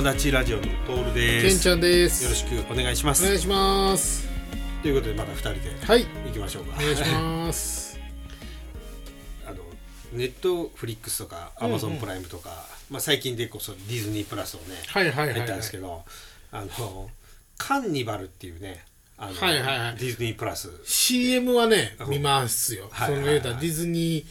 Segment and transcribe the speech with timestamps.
[0.00, 1.68] 友達ラジオのトールでけんす。
[1.68, 2.26] よちゃんです。
[2.26, 3.22] ろしくお願いします。
[3.22, 4.26] お願いします。
[4.80, 6.06] ということでまた二人ではい。
[6.24, 6.76] 行きましょうか。
[6.78, 8.00] お願いします。
[9.46, 9.56] あの
[10.14, 15.34] ネットフリックスとかアマゾンプライムとか、まあ最近でこそディズニープラスをねはいはいはいはい。
[15.34, 16.02] 入ったんですけど、
[16.50, 17.10] あの
[17.58, 18.86] カンニバルっていうね、
[19.18, 19.96] あの、はいはいはい。
[19.96, 20.70] ディズニープラス。
[20.82, 22.10] CM はねうん。
[22.12, 23.26] 見ますよ、はいはいはい。
[23.26, 24.24] その言うたらディズニ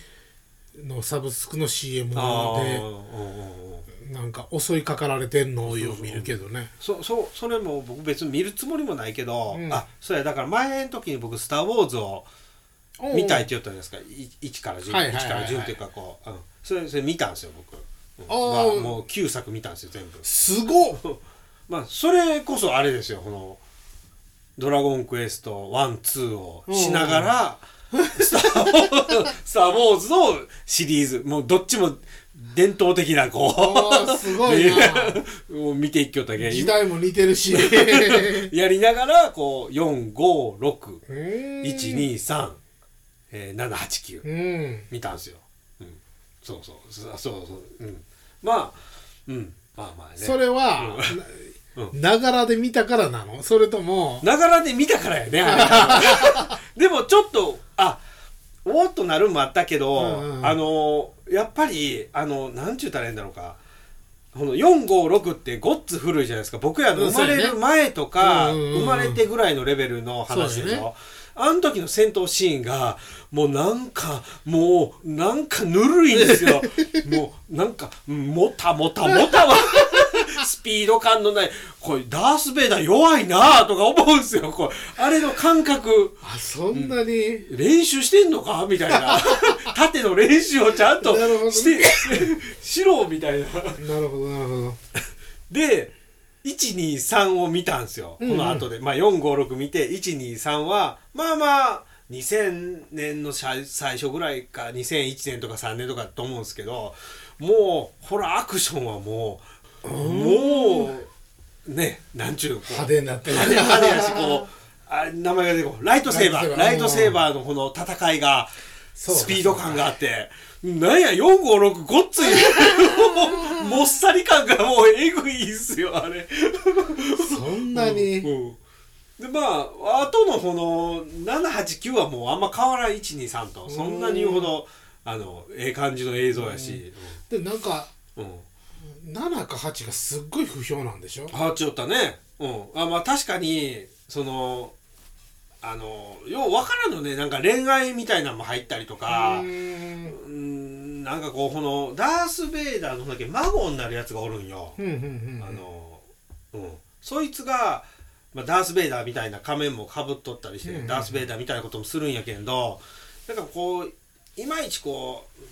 [0.79, 2.15] ーのサブスクの CM で。
[2.19, 3.69] あーうんうんうん
[4.09, 6.69] なんか襲いかかられてんのをよう見るけどね。
[6.79, 9.71] そそうそれも僕別に見るつもりもないけど、うん。
[9.71, 12.25] あそうやだから前の時に僕「スター・ウォーズ」を
[13.13, 13.97] 見たいって言ったんですか。
[13.97, 15.25] い1から10、はいはいはいはい。
[15.25, 18.27] 1から10っていうかこう、うん、それそれ見たんですよ僕、うん。
[18.27, 20.19] まあ、もう9作見たんですよ全部。
[20.23, 20.97] すごっ。
[21.69, 23.57] まあそれこそあれですよこの
[24.57, 27.57] 「ドラゴンクエスト1」2をしながら
[28.19, 30.17] 「スター・ウォーズ」スター・ウォーズの
[30.65, 31.95] シリーズもうどっちも
[32.55, 34.75] 伝統的なこあーすごいな。
[35.49, 36.51] う もう見ていきよったけん。
[36.51, 37.53] 時代も似てるし。
[38.51, 41.59] やりながらこう456うー。
[41.61, 42.51] ん123、
[43.31, 44.83] えー、789うん。
[44.91, 45.37] 見たんですよ、
[45.81, 45.87] うん、
[46.43, 46.75] そうそう。
[46.93, 48.03] そうそうそう、うん、
[48.41, 48.79] まあ
[49.27, 49.53] うん。
[49.75, 50.25] まあまあね。
[50.25, 50.97] それは
[51.75, 52.01] うん。
[52.01, 53.41] ながらで見たからなの？
[53.43, 55.45] それともながらで見たからやね
[56.75, 57.99] でもちょっとあ
[58.65, 63.55] おーっとなるんもあったけど、うんうんあのやっぱりあのなんちゅうたらいいんだろうか。
[64.31, 66.59] この456ってごっつ古いじゃないですか。
[66.59, 68.79] 僕らの生まれる前とか、うんねうんうんうん。
[68.81, 70.93] 生まれてぐらいのレベルの話でしょ、ね。
[71.35, 72.97] あの時の戦闘シーンが
[73.31, 76.61] もうなんかもうなんかぬるいんですよ。
[77.09, 79.55] もうなんかもたもたもたは
[80.49, 81.49] スピード感のない
[81.79, 84.51] これダース・ベイダー弱いなとか思うんですよ。
[84.51, 86.17] これあれの感覚。
[86.23, 88.65] あそんなに、練習してんのか？
[88.67, 89.19] みたいな。
[89.75, 91.15] 縦の練習をちゃんと
[91.51, 91.83] して
[92.61, 93.45] しろみたいな。
[93.45, 94.73] なるほどなるほど。
[95.51, 95.91] で
[96.45, 98.17] 123を見たんですよ。
[98.17, 98.37] こうんうん。
[98.37, 106.95] の後で、まあ456見て123はまあまあ2000年の最最初ぐらいか2001年とか3年とかだと思うんですけど
[107.37, 110.89] もうほらアクションはもうも
[111.67, 112.73] うねなんちゅうこう。
[112.73, 113.37] 派手になってる。
[113.37, 114.47] 派手派手やしこう
[114.89, 116.49] あ名前が出てこうライトセーバー。
[116.51, 118.47] ラライトセーバーのこの戦いが
[118.93, 120.29] スピード感があって。
[120.61, 122.23] なんや456ごっつい。
[123.69, 126.27] もっさり感がもうえぐいんすよあれ。
[127.29, 128.57] そんなに、うん
[129.19, 132.91] でまああとのこの789はもうあんま変わらん。
[132.93, 133.69] 123と。
[133.69, 134.67] そんなに言うほど
[135.03, 136.93] あのええ感じの映像やし。
[137.29, 138.31] でなんかうん、うん
[139.13, 141.27] 7か8がすっごい不評なんでしょ？
[141.27, 142.19] 変わっちゃったね。
[142.39, 142.63] うん。
[142.75, 144.71] あまあ確かにその
[145.61, 147.15] あのよう分からんのね。
[147.15, 149.39] なんか恋愛みたいなのも入ったりとか。
[149.41, 149.47] うー。
[149.47, 155.99] んうんなんかこうこのダース・ベイダーのだけ孫になるやつがおるんよ、うんうんうんあの
[156.53, 156.71] うん。
[157.01, 157.83] そいつが、
[158.33, 162.79] まあ、ダース・ベイダーみたいな仮面もかぶっとったりして、うんうんダース・ベイダーみたいなこともするんやけんど
[163.27, 163.91] なんかこう
[164.35, 165.43] いまいちこう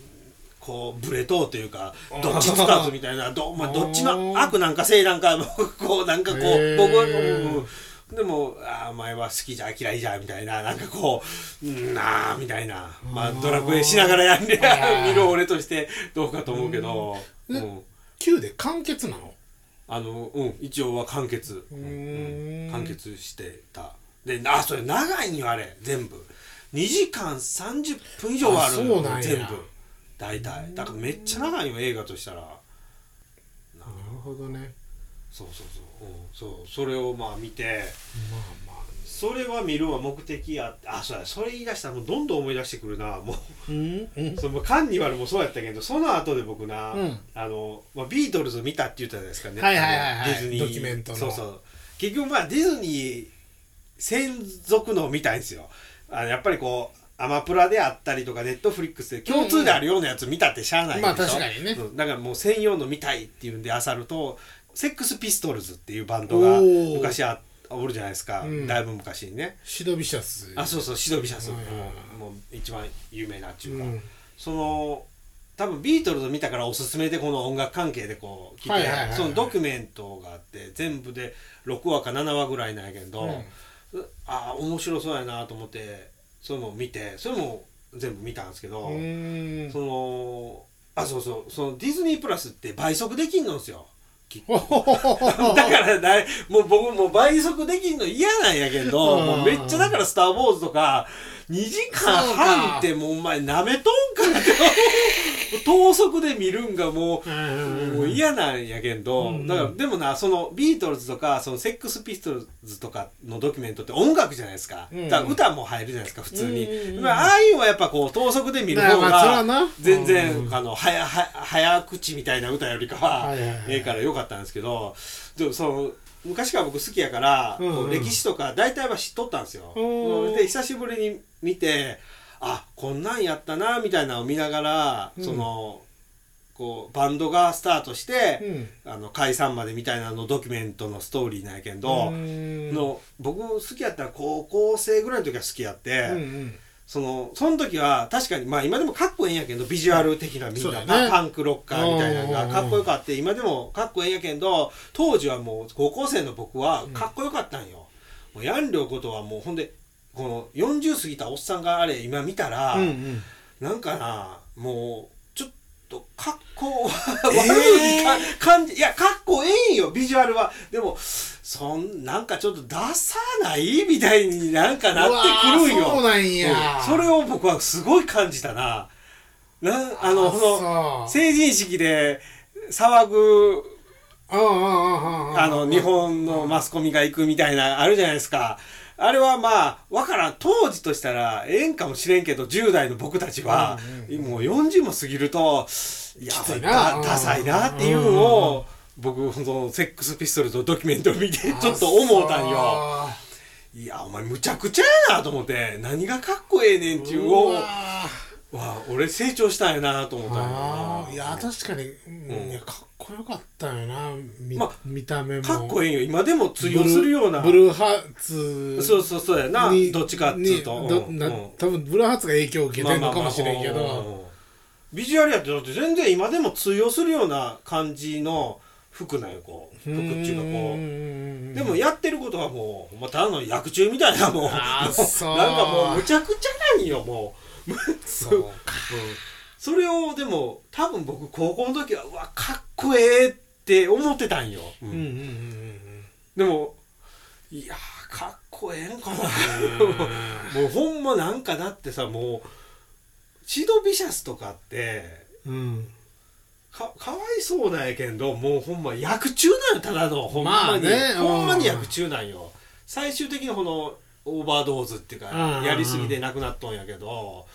[0.67, 5.38] こうブレとうというかどっちつかずみたいなど,、まあ、どっちの悪なんか正なんか
[5.79, 7.67] こうなんかこう僕は、うん。
[8.16, 11.22] でもあーお前は好きじゃ嫌いじゃみたいななんかこ
[11.61, 17.17] ううんなあみたいな、まあ、ドラクエしながらやんねあー見る俺としてどうかと思うけど、
[17.49, 17.57] うん。
[17.57, 17.79] うん。
[18.19, 19.34] 9で完結なの？
[19.89, 22.72] あのうん一応は完結、うーん。
[22.72, 23.91] 完結してた。
[24.25, 26.25] であそれ長いんよあれ全部。
[26.73, 29.22] 2時間30分以上はあるそうなんや。
[29.22, 29.66] 全部
[30.17, 30.73] 大体。
[30.73, 32.37] だからめっちゃ長いよ映画としたら。
[32.41, 32.52] なな
[33.85, 34.73] るほどね。
[35.31, 35.67] そうそう
[35.99, 36.67] そう、うん、そう。
[36.67, 37.84] それをまあ見て。
[38.31, 41.25] まあまあそれは見るは目的やあそうや。
[41.25, 43.19] それ言い出したらもうどんどん思い出してくるな。
[43.19, 43.35] も
[43.67, 44.09] ううん？
[44.16, 44.37] うん？
[44.37, 47.20] そのカンニバルもそうやったけどその後で僕な、うん。
[47.34, 50.29] あの、まあ、ビートルズ見たって言ったじゃないですかね、はいはいはいはい。
[50.31, 50.59] ディズニー。
[50.59, 51.17] ドキュメントの。
[51.17, 51.61] そうそう。
[51.97, 53.28] 結局まあディズニー
[53.99, 55.70] 専属のを見たいんですよ。
[56.09, 61.72] あのやっぱりこうアマプラであったりとかネットフリックスで共通であるようなやつ見たってしゃあないでしょ、まあ確かにね。
[61.72, 61.96] うん。
[61.96, 64.37] だからもう専用の見たいっていうんであさると
[64.75, 68.67] セックスピストルズっていうバンドが昔あおるじゃないですか、うん。
[68.67, 69.58] だいぶ昔にね。
[69.64, 70.53] シドビシャス。
[70.55, 72.19] あそうそうシドビシャス、うん。
[72.19, 74.02] もう一番有名なっていうか、うん。
[74.37, 75.05] その
[75.58, 79.17] 多分ビートルズ見たからおすすめでこの音楽関係でこう来て、はいはいはいはい。
[79.17, 81.34] そのドキュメントがあって全部で
[81.66, 83.43] 6話か7話ぐらいなんやけど、
[84.28, 86.16] ああ面白そうやなと思って
[86.47, 87.61] それも見てそれも
[87.94, 90.64] 全部見たんですけど、その
[90.96, 93.85] あそうそうそのディズニープラスって倍速できんのんですよ。
[94.47, 99.26] だからだいもう僕もう倍速できんの嫌なんやけど、うん。
[99.26, 101.05] もうめっちゃだから「スター・ウォーズ」とか
[101.49, 104.52] 2時間半ってもうお前なめとんかなって
[105.64, 115.09] 等速で見るんがもうもう嫌なんやけんだからでもなそのビートルズとかそのセックスピストルズとかのドキュメントって音楽じゃないですか,、うん。
[115.09, 119.67] だから歌も入るじゃないですか普通に、あ、ああいうのはやっぱこう等速で見る方がな。
[119.79, 124.96] 全然、うんあの早早早口みたいな歌よりかはええからよかったんですけど。
[125.38, 125.91] でもその
[126.28, 127.91] 昔から僕好きやから、うんうん。
[127.91, 129.74] 歴史とか大体は知っとったんですよ。
[129.76, 132.00] うんで久しぶりに見て
[132.40, 135.24] あこんなんやったなみたいなのを見ながら、うん。
[135.24, 135.82] その
[136.53, 138.91] こうバンドがスタートして、うん。
[138.91, 142.73] あの解散までみたいなのドキュメントのストーリーなんやけど、うん。
[142.73, 146.53] の僕好きやったら高校生ぐらいの時は好きやって、うんうん
[146.87, 151.09] そのその時は確かにまあ今でもかっこええんやけどビジュアル的なみんな、そうだね。
[151.11, 157.87] パンクロッカーみたいなのがかっこよかって今でもかっこええんやけど当時はもう高校生の僕はかっこよかったんよ。
[158.34, 159.73] もうヤンリョウことはもうほんで
[160.13, 163.23] この40過ぎたおっさんがあれ今見たら、うんうん。
[163.59, 165.16] なんかなもう
[165.89, 167.37] とかっこえー。
[167.37, 170.51] 悪いか感じいやかっこええんよビジュアルは。
[170.72, 175.13] でもそんなんかちょっとダサないみたいになんかなって
[175.66, 175.89] くるんよ。
[175.89, 176.78] そうなんや。
[176.78, 176.84] うん。
[176.84, 178.89] それを僕はすごい感じたな。
[179.61, 181.09] なあのそう。
[181.09, 182.19] 成人式で
[182.69, 183.63] 騒ぐ
[184.29, 188.59] あの日本のマスコミが行くみたいなあるじゃないですか
[188.97, 190.35] あれはまあわからん。
[190.40, 193.78] 当時としたらええんかもしれんけど10代の僕たちは、
[194.09, 195.67] もう40も過ぎると
[196.20, 196.72] いやきついな。
[196.72, 198.66] だダサいなっていうのを、
[198.97, 202.58] 僕そのセックスピストルズのドキュメントを見てちょっと思うたんよ。
[202.59, 203.16] あ
[203.76, 207.55] いやお前むちゃくちゃやなと思って何がかっこええねんっちゅうをう
[208.52, 211.14] わわ俺成長したんやなと思ったんよな。
[211.14, 212.49] いあや確かに、うんうん。
[212.52, 215.44] いやかっこよかったよなみ,、まあ見た目も。
[215.44, 216.02] かっこええんよ。
[216.02, 217.41] 今でも通用するような。
[217.41, 218.82] ブルーハーツ。
[218.82, 219.70] そうそうそうやな。
[219.72, 220.78] にどっちかっつうと。
[220.78, 221.22] うん。
[221.22, 221.52] うん。
[221.58, 224.26] 多分ブルーハーツが影響を受けてるのかもしれんけど。
[224.94, 229.78] ビジュアルやってだって全然今でも通用するような感じの服なんよこう。
[229.78, 230.76] 服っていうかこ
[231.53, 231.55] う。
[231.55, 235.38] でもやってることはもうまただの薬中みたいなもうあーもうそう。
[235.38, 237.34] なんかもうむちゃくちゃなんよもう、うん、
[238.05, 238.73] そうか。
[239.58, 243.34] それをでも多分僕高校の時はうわかっこええっ
[243.66, 244.90] て思ってたんよ、うん。
[244.90, 246.05] うんうんうん
[246.35, 246.75] でも
[247.52, 249.17] いやーかっこええんかな。
[250.55, 250.61] うん。
[250.64, 252.47] もうほんまなんかだってさもう
[253.46, 255.87] シドビシャスとかってうん。
[256.72, 262.51] かかわいそうなんやけどもうほんま薬中なんよただのほんまに、まあねうんほんまに薬中なんよ
[262.86, 267.46] 最終的にこのオーバードーズっていうかうんやりすぎで亡くなっとんやけども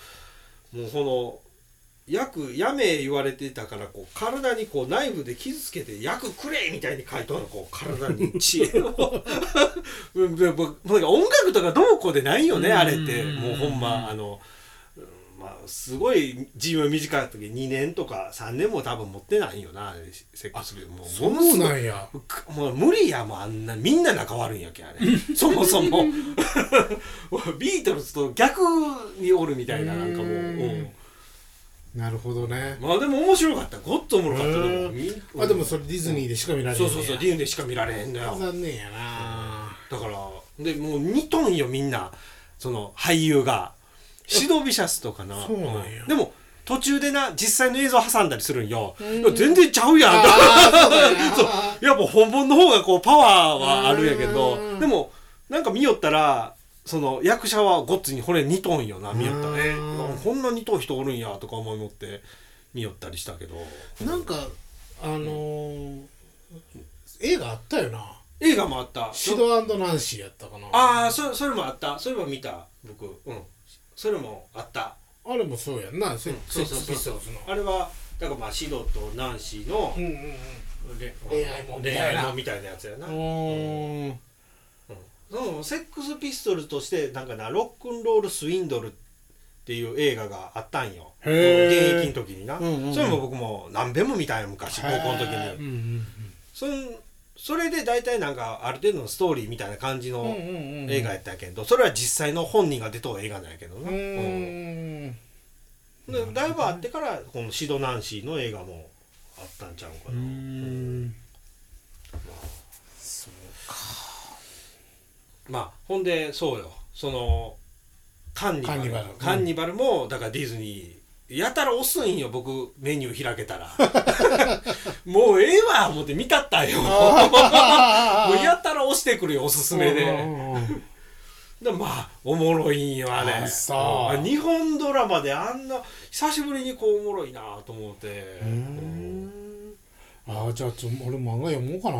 [0.74, 1.38] うこの
[2.08, 9.24] 薬やめ言われてたからこう体にこうナイフで傷つけて薬くれみたいに書いとんのこう体に血を。
[10.14, 14.52] う んで僕なんか音楽とかどうこうでないよねあれってうんもうほんまあのうん
[15.42, 19.94] まあすごい寿命短い時2年とか3年も多分持ってないよな
[20.32, 22.08] セックスもうそうなんや。
[22.28, 24.98] くもう無理やもうあんなみんな仲悪いんやけんあれ
[25.34, 26.04] そもそも。
[27.58, 28.60] ビートルズと逆
[29.18, 30.90] におるみたいななんかもう、う
[31.94, 32.78] なるほどね。
[32.80, 33.78] まあでも面白かった。
[33.78, 34.52] ごっつおもろかった。
[34.52, 34.88] でも
[35.34, 38.36] うあでもそれディズニーでしか見られへんそうそうそうディズニーでしか見られへんのよ。
[38.38, 39.76] 残念やな。
[39.90, 40.12] だから
[40.58, 42.12] でもう2トンよみんな。
[42.62, 43.72] その俳優が
[44.32, 45.46] シドビシャスとかな。
[45.46, 46.02] そうなんや。
[46.02, 46.08] うん。
[46.08, 46.32] でも
[46.64, 48.94] 途中でな実際の映像挟んだりするんよ。
[49.34, 50.24] 全然ちゃうやん。
[51.36, 51.48] そう
[51.84, 54.80] やっぱ本物の方がこうパワーはあるんやけどうん。
[54.80, 55.12] でも
[55.48, 56.54] なんか見よったら
[56.86, 59.56] その役者はごっつにこれ2トンよな見よったら
[60.24, 62.22] こんな2トン人おるんやとか思い持って
[62.74, 63.56] 見よったりしたけど。
[64.04, 64.34] なんか
[65.02, 66.00] あのー
[67.20, 68.04] 映画あったよな。
[68.40, 69.10] 映画もあった。
[69.12, 70.66] シドナンシーやったかな。
[70.72, 71.98] ああそそれもあった。
[71.98, 73.06] それも見た僕。
[73.26, 73.42] うん
[74.02, 74.96] それもあった。
[75.24, 76.14] あれもそうやんな。
[76.14, 77.38] うそうピストルズの。
[77.46, 79.94] あれはだからまあシドとナンシーの
[81.28, 82.00] 恋愛もんみたいな。
[82.10, 84.18] 恋愛もんみたいなやつやな、うん。
[85.30, 88.90] そうセックスピストルとしてなんかなロックンロールスウィンドルっ
[89.64, 91.12] ていう映画があったんよ。
[91.20, 92.94] 現役の時にな、うんうんうん。
[92.94, 96.02] それも僕も何べんも見たんよ昔高校の時へーう
[96.52, 96.70] そん
[97.44, 100.36] それで大体なんかある程度のストーリーみたいな感じの
[100.88, 105.16] 映画やったけどそれは実際の本人が出とう映画なんやけどな、うーん。
[106.32, 108.88] だいぶあってからこのシドナンシーの映画も
[109.38, 111.14] あったんちゃうかうーな、ん。
[115.48, 116.70] まあほんでそうよ。
[116.94, 117.56] その
[118.34, 118.84] カンニバル。
[119.18, 121.01] カンニバルもだからディズニー
[121.38, 123.70] やたら押すんよ僕メニュー開けたら。
[125.06, 126.82] もうええわ思って見たったんよ。
[126.82, 126.88] も
[128.32, 130.04] うやたら押してくるよおすすめで。
[131.62, 133.34] でまあおもろいんよあれ。
[133.34, 138.40] あ日本ドラマであんな久しぶりにこうおもろいなと思って。
[138.42, 139.32] うん
[140.28, 141.96] ああじゃあちょ俺漫画読もうかな。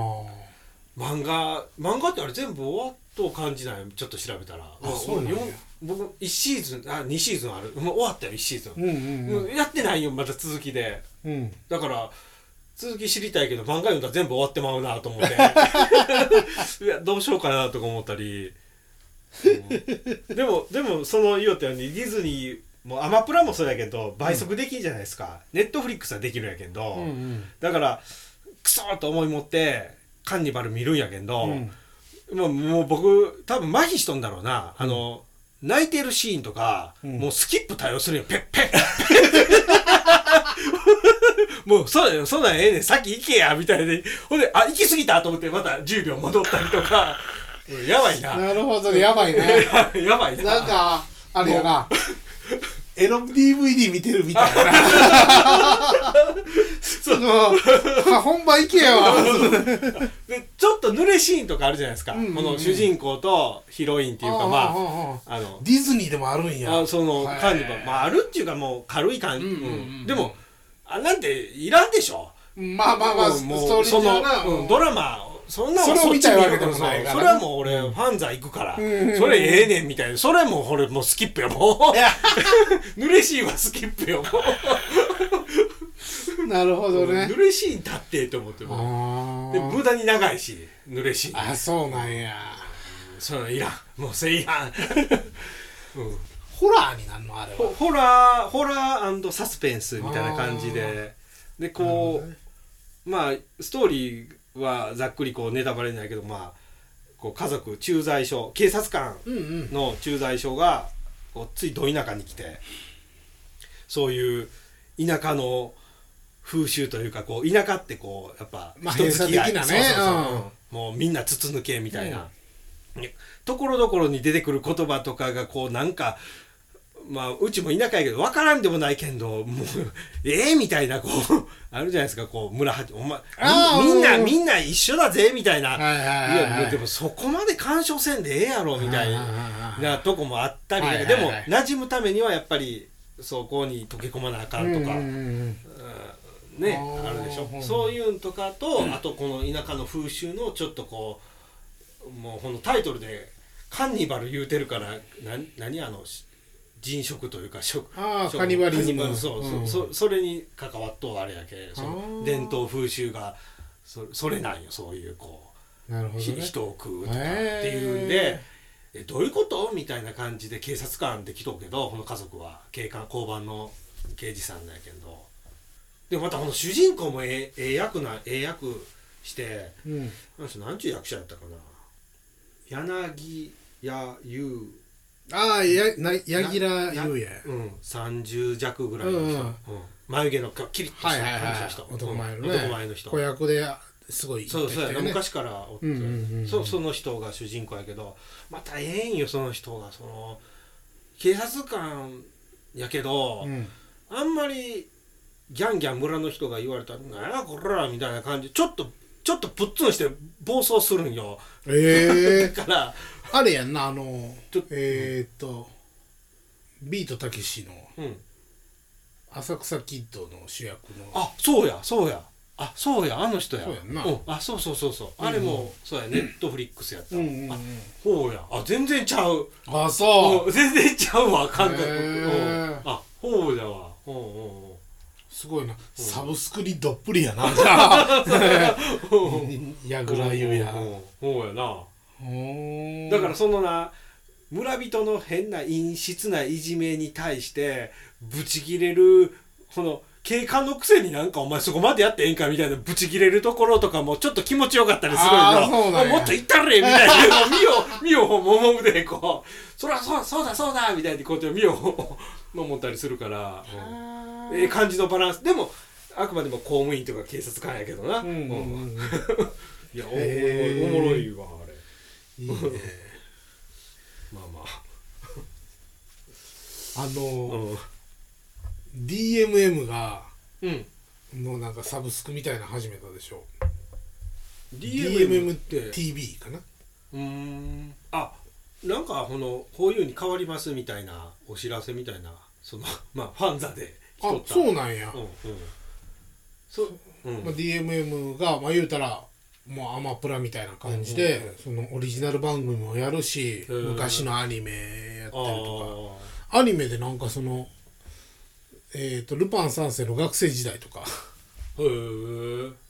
[0.96, 4.64] 漫画漫画ってあれ全部終わっとう感じないちょっと調べたら。
[4.82, 5.40] あそうなんや。
[5.40, 7.72] よ僕1シーズンあ2シーズンある。
[7.80, 11.02] もう終わったよ1シーズン、うんうんうんやってないよまた続きで。
[11.24, 11.32] うん。
[11.32, 12.10] うんだから
[12.74, 15.34] 続き知りたいけど漫画読んだら全部終わってまうなと思って。
[16.84, 18.52] いやどうしようかなとか思ったり、
[19.44, 20.36] うん。
[20.36, 27.44] でもでもその言おったようにディズニーもうアマプラもそうやけど倍速できんじゃないですか、ネットフリックスはできるんやけど、うんうん。
[27.60, 28.02] だから
[28.62, 29.90] クソーと思い持って
[30.24, 31.70] カンニバル見るんやけど、うん。
[32.36, 35.24] もうもう僕多分麻痺しとんだろうな、あの
[35.62, 37.18] 泣いてるシーンとか、うん。
[37.18, 38.24] もうスキップ対応するよ。
[38.24, 38.70] ペッペッ。
[38.70, 38.76] ペ
[41.66, 42.82] ッもうそうだよそんなんええねん。
[42.82, 47.16] 先行けやみたいでほんであ行き過ぎたと思ってまた10秒戻ったりとか。
[47.68, 48.36] う んやばいな。
[48.36, 48.98] なるほどね。
[48.98, 49.66] やばいね。
[49.94, 50.42] やばいな。
[50.42, 51.86] なんかあれやな
[53.02, 54.72] エロ DVD 見てるみたいな。
[56.80, 57.52] その
[58.22, 59.00] 本番行けよ。
[60.28, 62.34] でちょっと濡れシーンとかあるじゃないですか、うんうんうん。
[62.34, 64.74] この主人公とヒロインっていうかま
[65.26, 65.58] ああの。
[65.62, 66.80] ディズニーでもあるんや。
[66.80, 67.40] あそのはい。
[67.40, 69.66] 感じも、まあ、あるっていうかもう軽い感じ、うんうんう
[70.04, 70.34] んでも
[70.86, 72.30] あなんていらんでしょ。
[72.54, 74.22] まあまあまあスもうトーリーその、
[74.60, 77.14] うんドラマそんなそれを見たいわけでもそないから。
[77.14, 78.84] それはもう俺ファンザ行くから、うん。
[78.84, 80.16] うんうんそれええねんみたいな。
[80.18, 81.94] それもう俺もうスキップよも
[82.96, 83.00] う。
[83.00, 84.42] 濡 れシーンはスキップよもう。
[86.46, 87.26] なるほどね。
[87.26, 89.50] 濡れシーン立ってと思っても。
[89.50, 92.34] あで無駄に長いし濡れシーンあそうなんや。
[93.18, 93.72] そのいらん。
[94.00, 94.72] もうせいやん、
[95.98, 96.16] うん。
[96.56, 97.58] ホラーになんのあれは？
[97.58, 101.14] ホホラーホラーサスペンスみたいな感じで。
[101.58, 102.22] でこ
[103.06, 106.58] う、まあストーリーはざっくりこうネタバレないけどまあ
[107.18, 109.72] こう家族駐在所警察官うんうん。
[109.72, 110.88] の駐在所が
[111.34, 112.58] こうついど田舎に来て
[113.88, 114.48] そういう
[114.98, 115.72] 田舎の
[116.42, 119.52] 風習というかこう田舎ってこうやっぱまあ人付き合い。
[119.52, 120.52] 閉鎖的なね。
[120.70, 122.28] もうみんな筒抜けみたいな、
[123.44, 126.16] ところどころに出てくる言葉とかがこうなんか
[127.08, 129.46] まあうちも田舎やけど分からんでもないけどもう
[130.24, 133.18] ええみたいなこう あるじゃないですかこう村八お前
[133.80, 134.24] みみんなうん。
[134.24, 136.68] みんな一緒だぜみたいな、はいはいはいはい。
[136.68, 139.10] いでもそこまで干渉せんでええやろみたい
[139.80, 141.16] なとこもあったり、はいはいはい。
[141.16, 142.88] でも馴染むためにはやっぱり
[143.20, 145.56] そこに溶け込まなあかんとか、うん
[146.58, 151.20] ねあるでしょ、うんそういうんとかと、あとこの田舎の風習のちょっとこ
[152.04, 153.30] うもうこのタイトルで
[153.70, 154.98] 「カンニバル」言うてるからな
[155.56, 156.24] 何あのし
[156.82, 159.66] 人食というか食食あーカニバリズムそうそう、うん。
[159.68, 163.36] そそれに関わっとうあれやけそあのー伝統風習が
[163.86, 165.48] そそれなんよそういうこ
[165.88, 165.92] う。
[165.92, 166.24] なるほどね。
[166.24, 168.40] ひ人を食うとかっていうんで
[168.94, 173.70] えどういうことみたいな感じで警察官で来とうけどこの家族は警官交番の
[174.16, 175.22] 刑事さんだけど。
[176.10, 178.84] でまたこの主人公もええええ役なええ役
[179.22, 180.12] してうん。
[180.38, 181.56] あの人何ちゅう役者やったかな。
[182.68, 184.66] 柳家優
[185.30, 189.54] ああやな柳楽優也うん30弱ぐらいの人、うん
[190.08, 191.42] 眉毛のキリッとしたはいはいはい。
[191.42, 192.48] 感じの人、男前のね。
[192.48, 193.10] うん男前の人。
[193.10, 193.66] 子役で
[194.10, 196.46] すごいそうそうや昔からおって、うんうんうんうん。
[196.46, 198.16] そその人が主人公やけど
[198.50, 199.90] またええんよその人が。
[199.90, 200.38] その
[201.18, 202.12] 警察官
[202.74, 203.66] やけど、うん。
[204.10, 204.88] あんまり
[205.50, 208.90] ギャンギャン村の人が言われたら「なんやこら」みたいな感じちょっと
[209.24, 210.08] ちょっとプッツンして
[210.42, 211.38] 暴走するんよ。
[211.66, 212.94] ええ だから
[213.32, 214.34] あれやんなあの
[214.70, 215.68] えーっと
[216.82, 217.72] ビートたけしの
[218.04, 218.16] うん。
[219.34, 221.06] 浅草キッドの主役の。
[221.14, 222.20] あそうやそうや。
[222.58, 223.64] あそうやあの人や。
[223.64, 224.04] そうやんな。
[224.04, 225.08] うん、あそうそうそうそう。
[225.18, 227.52] あれも、そうやネットフリックスやった、うんうんうん。
[227.52, 227.56] あ
[228.02, 228.44] そうや。
[228.50, 229.48] あ全然ちゃう。
[229.68, 230.46] あそう。
[230.46, 232.70] うん全然ちゃうわ感覚、へー。
[232.70, 232.80] うん。
[232.84, 233.88] あそうだわ。
[234.06, 234.76] うんうんうん。
[235.30, 235.74] すごいな。
[235.94, 238.24] サブスクにどっぷりやなじゃあ。
[239.88, 240.72] やぐらゆや。
[241.22, 241.82] うやな
[243.10, 243.92] だからそのな
[244.50, 249.34] 村人の変な陰湿ないじめに対してブチギレる
[249.74, 256.12] この警官のくせになんかお前そこまでやってええんかみたいなブチギレるところとかもちょっと気持ちよかったりするあーよそうなんや。
[256.12, 257.70] もっと言ったれみたいな見よ
[258.02, 262.18] 見よももむでこうそらそうそうだそうだみたいにこうやって見よ
[262.54, 265.42] 守ったりするから、うんええ感じのバランス。
[265.42, 265.70] でも
[266.14, 268.90] あくまでも公務員とか警察官やけどな、うんうんうんうん。
[269.94, 271.46] いやおもろいわ
[272.38, 272.56] いいね。
[274.32, 274.82] まあまあ。
[277.04, 279.06] あのうん。
[279.06, 280.22] DMM が
[280.60, 280.86] うん。
[281.34, 283.44] のなんかサブスクみたいなの始めたでしょ。
[284.76, 286.58] DMM っ DMMTV かな？
[286.58, 287.94] うーん。
[288.10, 288.32] あ
[288.84, 292.84] なんかこのこういうに変わりますみたいなお知らせみたいなその
[293.14, 295.28] まあファンザで来とあったそうなんや、うんうん。
[296.70, 297.44] そううん。
[297.44, 299.24] まあ、DMM がまあ言うたら
[299.66, 304.70] もうアマプラみたいな感じで、そのオリジナル番組もやるし、うん昔のアニメ
[305.20, 306.18] やったりと
[306.50, 307.68] あかアニメでなんかその
[308.94, 311.04] えっ、とルパン三世の学生時代とか。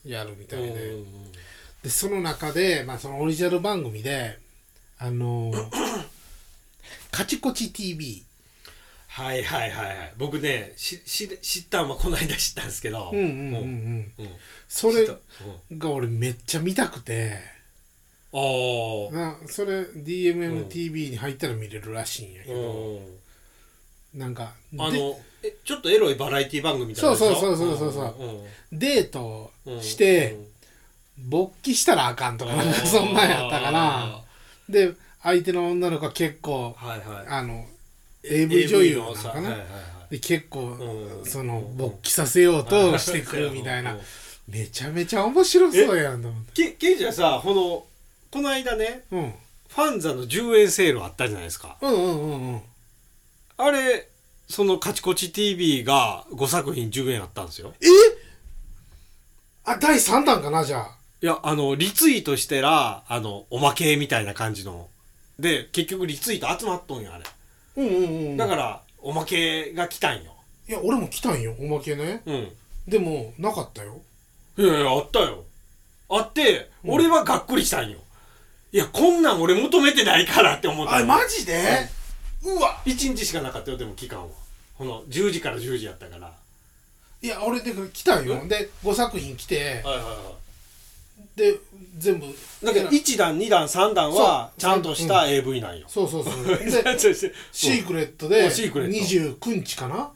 [0.05, 1.33] やるみたいで、うん
[1.83, 4.39] でその中で、まあ、そのオリジナル番組で
[4.99, 5.53] あの
[7.11, 8.23] カチコチ TV
[9.15, 10.15] はいはいはいはい。
[10.17, 13.11] 僕ねしし知ったんはこの間知ったんですけど。
[13.13, 14.13] うんうんうんうん。
[14.19, 14.29] うん。
[14.69, 15.07] それ
[15.77, 17.37] が俺めっちゃ見たくて。
[18.35, 22.63] ああなそれ DMMTV に入ったら見れるらしいんやけうど、
[24.15, 24.19] ん。
[24.19, 28.25] なんかであのえちょっとエロいバラエティ番組みたいなそうそうそうそうそう
[28.73, 28.77] う。
[28.77, 30.33] んデートうんして
[31.19, 31.29] うん。
[31.29, 34.23] 勃起したらあかんとかなんかそんなんやったかな。
[34.71, 37.27] で相手の女の子は結構はいはい。
[37.29, 37.67] あの
[38.25, 39.23] AV 女優なのかな？
[39.23, 39.57] さはいは
[40.11, 40.21] い。
[40.21, 41.25] 結構うん。
[41.25, 43.95] その勃起させようとしてくるみたいな。
[43.95, 44.01] うん。
[44.49, 46.53] めちゃめちゃ面白そうやんと思って。
[46.53, 47.85] けケイジはさこの
[48.31, 49.35] この間ねうん。
[49.69, 51.79] ファンザの10円セールあったじゃないですか。
[51.81, 52.61] うんうんうんうん。
[53.57, 54.09] あれ
[54.49, 57.73] そのカチコチ TV が5作品10円あったんですよ。
[57.81, 57.87] え？
[59.65, 60.97] あ第3弾かなじゃあ。
[61.23, 64.89] いやあのリツイートしてらあのおまけみたいな感じの。
[65.39, 67.25] で結局リツイート集まっとんやあれ
[67.77, 68.37] うんうんうん。
[68.37, 70.35] だからおまけが来たんよ。
[70.69, 72.23] いや俺も来たんよおまけね。
[72.27, 72.49] うん。
[72.87, 74.01] でもなかったよ。
[74.57, 75.45] いやいやあったよ。
[76.09, 77.99] あって、俺はがっくりしたんよ。
[78.73, 80.97] いやこんなん俺求めてないからって思った。
[80.97, 81.89] あマジで？
[82.45, 82.81] うわ。
[82.85, 84.29] 1日しかなかったよでも期間は。
[84.77, 86.33] この10時から10時やったから。
[87.23, 88.47] いや俺で来たんよ。
[88.47, 89.83] で5作品来て。
[89.85, 90.42] はいはいは
[91.37, 91.59] で
[91.99, 92.27] 全部。
[92.27, 96.45] いだけど1段2段3段はちゃんとした AV なんよ、そうそうそう。
[96.47, 96.71] でで
[97.53, 99.49] シークレットでうんシークレット。
[99.49, 100.11] 29日かな？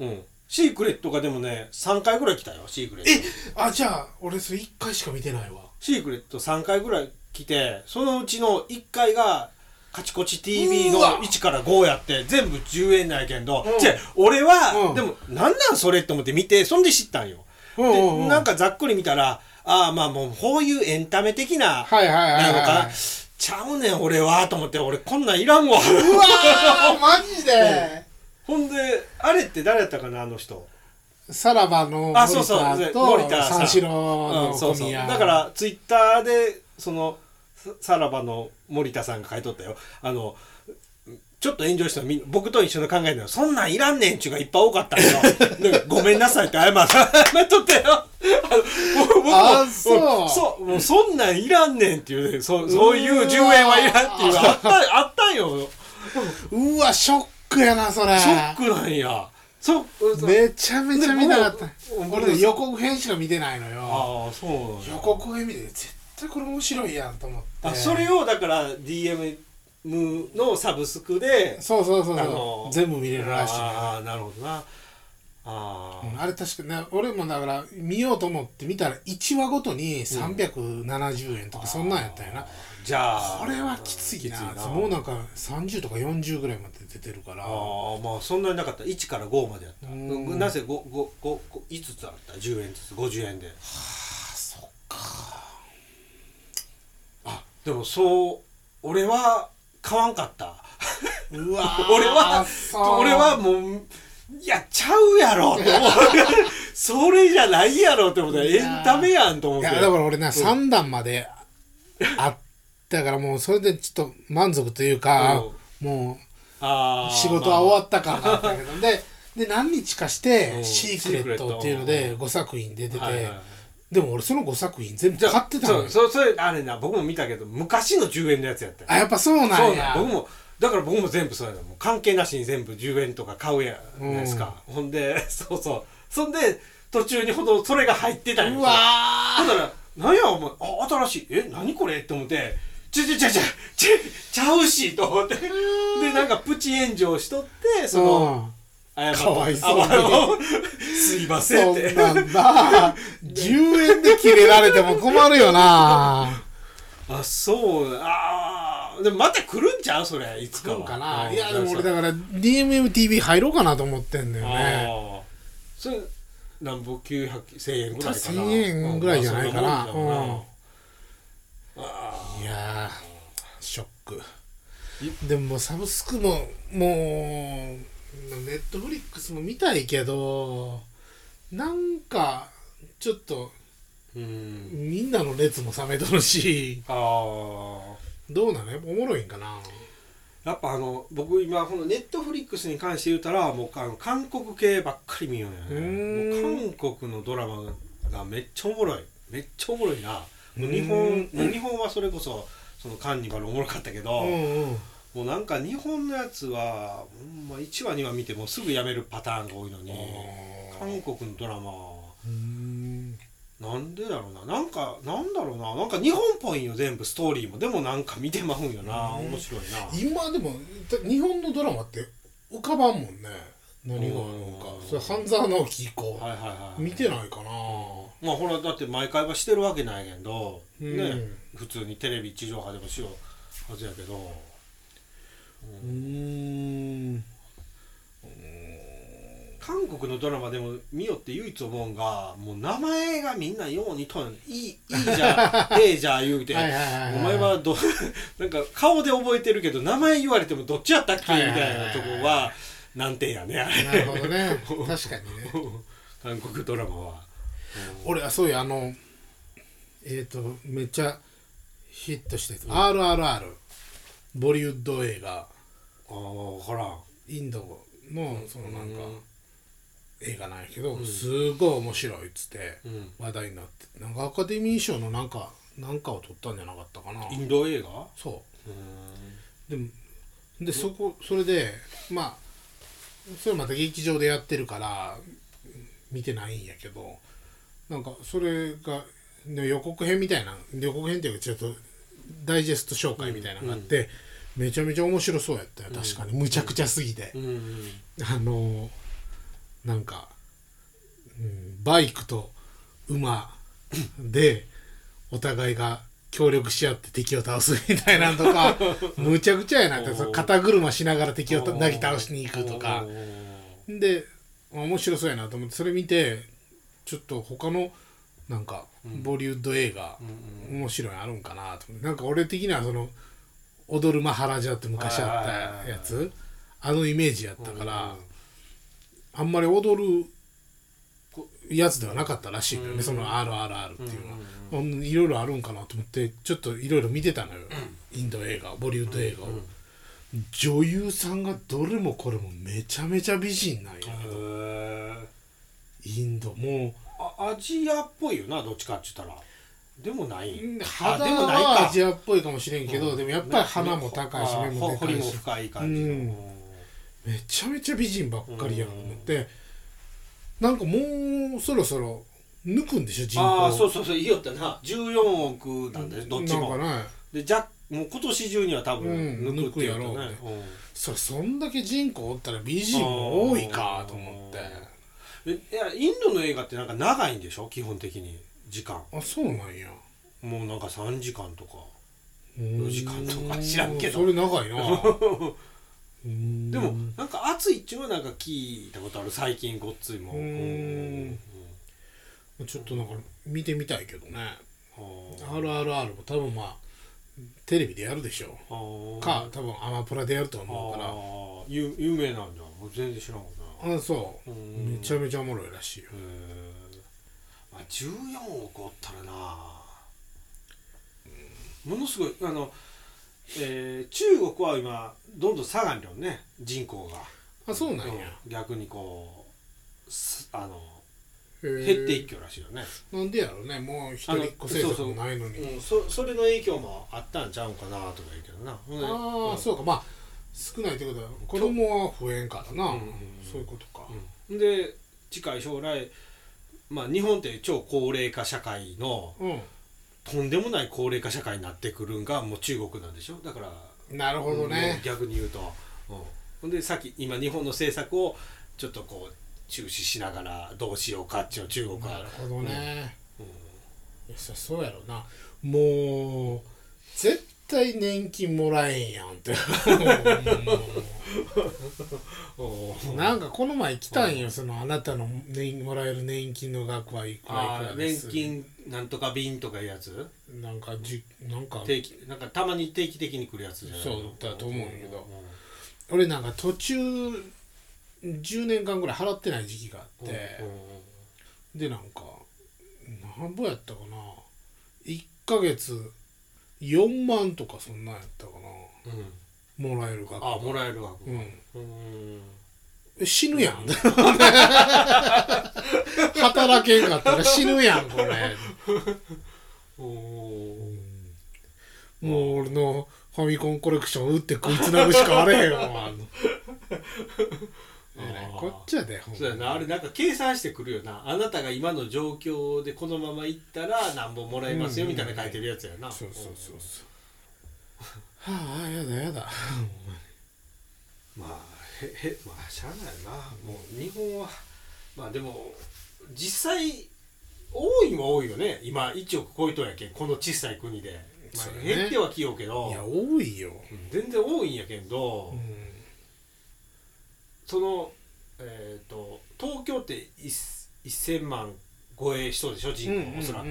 [0.00, 0.22] うん。
[0.48, 3.10] シークレットがでもね3回ぐらい来たよシークレット。
[3.10, 3.22] え
[3.56, 5.62] あじゃあ俺それ1回しか見てないわ。
[5.80, 9.50] シークレット3回ぐらい来てそのうちの1回が
[9.92, 11.18] カチコチ TV のうわ。
[11.22, 13.78] 1から5やって全部10円なんやけんど、うん。
[13.78, 14.94] じゃあ俺は、うん。
[14.94, 17.44] でもなんなんそれって思って見てそんで知ったんよ、
[17.78, 18.22] うんうんうん。
[18.24, 22.92] でなんかざっくり見たらああまあもうこういうエンタメ的なはいはいはいはい
[23.38, 25.78] ちゃうねん俺はと思って俺こんなんいらんわ。
[25.78, 28.04] うわーマジで？
[28.46, 28.74] ほんで
[29.18, 30.66] あれって誰やったかなあの人。
[31.30, 33.60] さらばの森あそうそう田森田さん。
[33.62, 34.92] と三四郎うんのそうそう。
[34.92, 37.16] だからツイッターでその
[37.56, 39.76] ささらばの森田さんが書いとったよ。
[40.02, 40.36] あの
[41.42, 45.06] ちょっと炎上したのみん僕と一緒の考えだよそんなんいらんねんちゅうがいっぱい多かったんよ。
[45.88, 48.04] ごめんなさいって謝謝っとったよ。
[49.34, 50.28] あそう。
[50.28, 54.38] そうもうそんなんいらんねんっていうねそそういう10円はいらんっていう。
[54.38, 55.68] あったあったんよ。
[56.52, 58.16] うわショックやなそれ。
[58.20, 59.28] ショックなんや。
[59.60, 59.84] そ
[60.24, 61.66] めちゃめちゃ見たかった。
[62.08, 63.80] 俺ね予告編しか見てないのよ。
[63.82, 67.48] ああそう予告編見て絶対これ面白いやんと思って。
[67.66, 69.36] あそれをだから DM
[69.84, 74.62] のサブスクでそうそうそうそう、全部見れるらしいああなるほどな。
[75.44, 82.46] あー、うんあれ確かね俺もだから見ようと思って見たら1話ごとに370円とかそんなんやったよな、
[82.84, 84.36] じゃあこれはきついな。
[84.36, 87.42] きついもうなんか30とか40ぐらいまで出てるから。
[87.44, 88.84] ああまあそんなになかった。
[88.84, 89.88] 1から5までやった。
[89.88, 90.38] うん。
[90.38, 91.38] なぜ 5, 5, 5,
[91.70, 93.48] 5つあった？10円ずつ50円で。
[93.48, 94.98] あそっか。
[97.24, 98.38] あでもそう
[98.84, 99.48] 俺は
[99.82, 100.54] 買わんかった。
[101.32, 102.46] うわー 俺は
[102.98, 103.82] 俺はもう
[104.42, 105.90] やっちゃうやろって思う。
[106.74, 109.68] それじゃないやろって思ってエンタメやんと思って。
[109.68, 111.28] いやだから俺な、3段まで
[112.16, 112.36] あっ
[112.88, 115.42] たからもうそれでちょっと満足というか、
[115.80, 116.18] も
[116.60, 119.04] あーう仕事は終わった感があったけど、で
[119.36, 120.64] で何日かしてうん。
[120.64, 123.40] シークレットっていうので5作品出てて、はいはいはい
[123.92, 125.88] でも俺その5作品全部買ってたのよ。
[125.88, 128.90] そうそそれあれな僕も見たけど昔の10円のやつやったよ。
[128.90, 129.94] あやっぱそうなんや。
[129.94, 130.26] 僕も
[130.58, 135.82] だから僕も全部そうやなもう関係なしに全部10円とか買うやないですか、ほんで そうそう。
[136.08, 138.70] そんで途中にほどそれが入ってたんようわ
[139.38, 141.26] だから「何やお前あ新しい。
[141.30, 142.56] え何これ?」って思って
[142.90, 143.42] 「ちゃちゃちゃちゃ
[143.76, 143.96] ちゃ
[144.32, 145.34] ちゃうし」と思って。
[145.34, 147.44] でなんかプチ炎上しとっ
[147.80, 148.61] てその謝った
[148.94, 149.82] かわいそうに。
[149.82, 151.92] ああのすいまそせんって。
[151.92, 152.94] んなんだ。
[153.24, 156.28] 10円で切れられても困るよな。
[157.08, 157.96] あそう。
[157.96, 160.84] ああでもまた来るんちゃうそれいつかは。
[160.84, 161.28] かな。
[161.28, 161.34] うん。
[161.34, 165.22] いやでも俺だから DMMTV 入ろうかなと思ってんだよね。
[165.78, 165.98] それ
[166.60, 168.42] なんぼ900 1000円ぐらいかな。
[168.42, 169.86] 1000円ぐらいじゃないかな。
[169.86, 170.00] うん。
[172.42, 172.90] いやー
[173.60, 174.20] ショック。
[175.02, 177.91] ーでもサブスクももう
[178.46, 180.80] ネットフリックスも見たいけど
[181.50, 182.48] なんか
[182.98, 183.50] ちょっと
[184.14, 184.68] うん。
[184.72, 186.96] みんなの熱も冷めとるしああ
[188.30, 188.78] どうなの？
[188.86, 189.58] おもろいんかな？
[190.44, 195.80] やっぱあの僕今このネットフリックスに関して言うたらもうあの韓国系ばっかり見ようね。
[195.80, 197.62] もう韓国のドラマ
[198.10, 199.04] がめっちゃおもろい。
[199.30, 200.20] めっちゃおもろいな。
[200.56, 202.46] 日う本日本はそれこそ
[202.78, 204.76] そのカンニバルおもろかったけど、うんうん
[205.14, 209.92] もうなんか日本のやつは、ほんま1話2話見てもうすぐやめるパターンが多いのに
[210.78, 211.72] 韓国のドラマ。
[212.26, 213.18] うん。
[213.60, 214.54] なんでだろうな。
[214.54, 215.74] なんかなんだろうな。
[215.74, 217.58] なんか日本っぽいんよ全部ストーリーも。
[217.58, 219.16] でもなんか見てまうんよな。
[219.18, 219.88] うん面白いな。
[219.92, 220.50] 今でも
[220.90, 222.08] だ日本のドラマって
[222.50, 223.08] 浮かばんもんね。
[223.84, 224.72] 何があるのか。
[224.80, 224.88] うん。
[224.88, 226.18] それ半沢直樹以降。
[226.18, 227.50] はいはいはい見てないかな。
[228.22, 230.96] まあほらだって毎回はしてるわけないけど、うん。
[230.96, 233.08] ね普通にテレビ地上波でもしよ
[233.68, 234.32] うはずやけど
[235.64, 235.88] うー
[237.18, 237.24] ん。
[239.60, 247.76] 韓国のドラマでも見よって唯一思うんがもう名前がみんなようにとんいいいいじゃええじゃ言うてお前はど
[248.38, 252.50] なんか顔で覚えてるけど名前言われてもどっちやったっけみたいなとこは
[252.96, 253.84] 難点やねあれ。
[253.84, 254.56] なるほどね。
[254.66, 255.72] 確かにね。
[256.22, 257.22] 韓国ドラマは。
[258.04, 258.92] 俺はそういうあの
[260.04, 261.18] えっ、とめっちゃ
[261.88, 263.42] ヒットしてる RRR
[264.34, 265.46] ボリウッド映画
[266.12, 266.98] ああ分からん。
[267.28, 267.58] インド
[268.10, 269.18] のそのなんかうん。
[270.24, 273.12] 映画なんやけど、すごい面白いっつってうん。
[273.18, 277.26] 話題になってなんかアカデミー賞のなんかなんかを取ったんじゃなかったかな。
[277.32, 278.06] インド映画？
[278.16, 278.42] そ
[279.68, 279.70] う。
[279.70, 279.88] でも
[280.60, 281.72] でそこそれで
[282.10, 282.36] まあ
[283.40, 285.16] それまた劇場でやってるから
[286.12, 287.18] 見てないんやけど
[287.88, 289.02] なんかそれが
[289.46, 291.74] で予告編みたいな予告編っていうかちょっと
[292.44, 294.08] ダイジェスト紹介みたいなのがあって、
[294.56, 297.60] めちゃめちゃ面白そうやったよ確かに、むちゃくちゃすぎて、うんうん
[298.24, 298.90] あの
[299.84, 300.28] なんか、
[301.40, 302.50] うん、バイクと
[303.08, 303.52] 馬
[304.18, 304.66] で
[305.32, 308.76] お互いが協力し合って敵を倒すみたいなのとか
[309.16, 313.04] むちゃくちゃやなって肩車しながら敵をなぎ倒しに行くとか。
[313.88, 314.24] で
[314.70, 316.44] 面白そうやなと思ってそれ見て
[317.04, 317.92] ちょっと他の
[318.48, 320.16] なんかボリウッド映画
[320.70, 320.78] うん。
[320.78, 322.06] 面白いのあるんかなと思って。
[322.06, 323.10] なんか俺的にはその
[323.92, 326.32] 「踊るマハラジャ」って昔あったやつ。
[326.80, 328.16] あのイメージやったから
[329.34, 330.26] あんまり踊る
[331.70, 334.38] やつではなかったらしいのよねその RRR っていうのは。
[334.72, 337.60] うんいろいろあるんかなと思ってちょっといろいろ見てたのよ。
[338.12, 339.48] インド映画ボリウッド映画を。
[340.50, 344.14] 女優さんがどれもこれもめちゃめちゃ美人なんやけど。
[344.14, 345.28] へ
[346.04, 346.54] インド。
[346.54, 349.38] もあアジアっぽいよなどっちかって言ったら
[349.98, 350.50] でもない。
[350.52, 351.70] う肌でもないか。
[351.70, 353.16] はアジアっぽいかもしれんけど、うん。
[353.16, 356.08] でもやっぱり鼻も高いしあ目もでほ彫りもかいし深い感じの。
[356.08, 356.26] うん。
[357.24, 359.48] めちゃめちゃ美人ばっかりやんと思って、
[360.60, 362.24] なんかもうそろそろ
[362.66, 363.44] 抜くんでしょ人口。
[363.44, 364.80] ああそうそうそういいよってな。
[364.82, 366.76] 14億なんだよどっちも。
[366.76, 370.62] なんかねでじゃもう今年中には多分うん抜くやろうねうん。
[370.94, 374.58] それそんだけ人口おったら美人も多いかと思って。
[375.46, 378.38] えいやインドの映画ってなんか長いんでしょ基本的に
[378.72, 379.04] 時間。
[379.12, 379.88] あそうなんや。
[380.40, 381.72] もうなんか3時間とか。
[382.58, 384.20] 4時間とか知らんけど。
[384.20, 384.76] それ長いな。
[386.24, 386.70] うん。
[386.70, 390.40] でもなんか暑いっちゅうのはなんか聞いたことある最近ごっついもんう
[392.62, 392.66] ん。
[392.66, 394.56] ちょっとなんか見てみたいけどね。
[394.96, 396.76] あ RRR も多分まあ
[397.66, 399.18] テレビでやるでしょー。
[399.18, 401.14] うか多分アマプラでやると思うから。
[401.68, 403.50] 有有名なんじゃんもう全然知らんも
[403.84, 403.96] んな。
[403.96, 404.50] あそう。
[404.50, 404.94] うん。
[404.94, 406.10] めちゃめちゃおもろいらしいよ。
[406.14, 406.81] へー
[407.72, 409.32] まあ、14億おったらな。
[411.84, 412.72] ものすごいあの、
[413.58, 416.40] えー中国は今どんどん下がるよね。
[416.60, 417.18] 人口が。
[417.72, 418.28] あそうなんや。
[418.44, 418.50] うん。
[418.50, 419.46] 逆にこ
[420.06, 420.80] うすあの
[421.62, 422.82] 減っていきよらしいよね、
[423.12, 423.78] なんでやろうね。
[423.78, 425.58] もう一人っ子政策もないのに。
[425.58, 428.72] うん、そそれの影響もあったんちゃうんかなとか言うけどな。
[428.72, 429.82] ああそうか。
[429.82, 430.02] まあ
[430.52, 432.90] 少ないってことは子供は増えんからな。
[432.92, 433.00] うん。
[433.50, 434.06] そういうことか。
[434.50, 434.58] うん。
[434.58, 434.96] で
[435.30, 436.10] 近い将来
[436.92, 439.44] まあ日本って超高齢化社会のう
[440.30, 443.36] とんでもない高齢化社会になってくるんがもう中国なんでしょ？
[443.42, 443.68] だから
[444.14, 445.00] んなるほどもね。
[445.02, 445.58] う逆に言うと、
[446.10, 446.16] うん、
[446.60, 448.36] ほんでさっき今日本の政策を
[448.76, 449.34] ちょっとこう
[449.68, 452.08] 中止しながらどうしようかっていう中国は。
[452.10, 453.16] なるほどね。
[453.40, 453.46] うん。
[453.46, 453.48] い
[454.32, 455.24] やそそうやろな。
[455.62, 456.60] もう
[457.16, 459.54] 絶対年金もらえんやんって。
[463.16, 468.28] なんかこの前来たんよそのあなたの年もらえる年金の額はいくらいくらです。
[468.28, 470.28] 金なんとか便とかいうやつ？
[470.60, 471.82] なんかじなんか。
[471.86, 475.20] 定期なんかたまに定期的に来るやつじゃないそうだと思うんやけど。
[475.20, 475.22] ん。
[476.10, 476.94] 俺なんか途中
[478.22, 480.60] 10年間ぐらい払ってない時期があって、
[481.74, 482.22] でなんか
[483.40, 484.16] なんぼやったかな
[485.06, 486.12] ？1ヶ月
[486.82, 488.52] 4万とかそんなんやったか
[489.06, 489.94] うんうん。
[489.94, 491.34] なもらえる額あもらえるわうん。
[491.34, 492.42] うん。
[493.20, 493.86] え死ぬやん。
[496.40, 498.56] 働けんかったら死ぬやんこれ。
[502.20, 506.10] もう俺のファミコンコレクション打って食いつなぐしかあれへんわ
[508.14, 509.72] こっちゃでほんそうやな。
[509.72, 511.22] あれなんか計算してくるよな。
[511.26, 516.10] あなたが今の状況でこのまま行ったら何本もらえますよみたいな書いてるやつやな。
[516.12, 518.52] そうそうそうそう。
[518.52, 519.48] はあやだやだ。
[521.36, 523.30] まあへへまあしゃあないな。
[523.64, 524.50] もう日本は
[525.16, 525.72] まあでも
[526.34, 527.08] 実際
[527.72, 528.80] 多いも多いよね。
[528.82, 531.18] 今1億超えとんやけんこの小さい国で、
[531.54, 531.94] まあそうやね。
[531.96, 532.88] 減ってはきようけど。
[532.90, 535.91] いや多いよ、うん全然多いんやけど、うん
[537.72, 538.12] その
[538.58, 540.52] えっ、と東京って一
[541.06, 541.72] 1000万
[542.20, 543.38] 超えしそうでしょ人口、うんうんうんうん。
[543.38, 543.66] おそらく。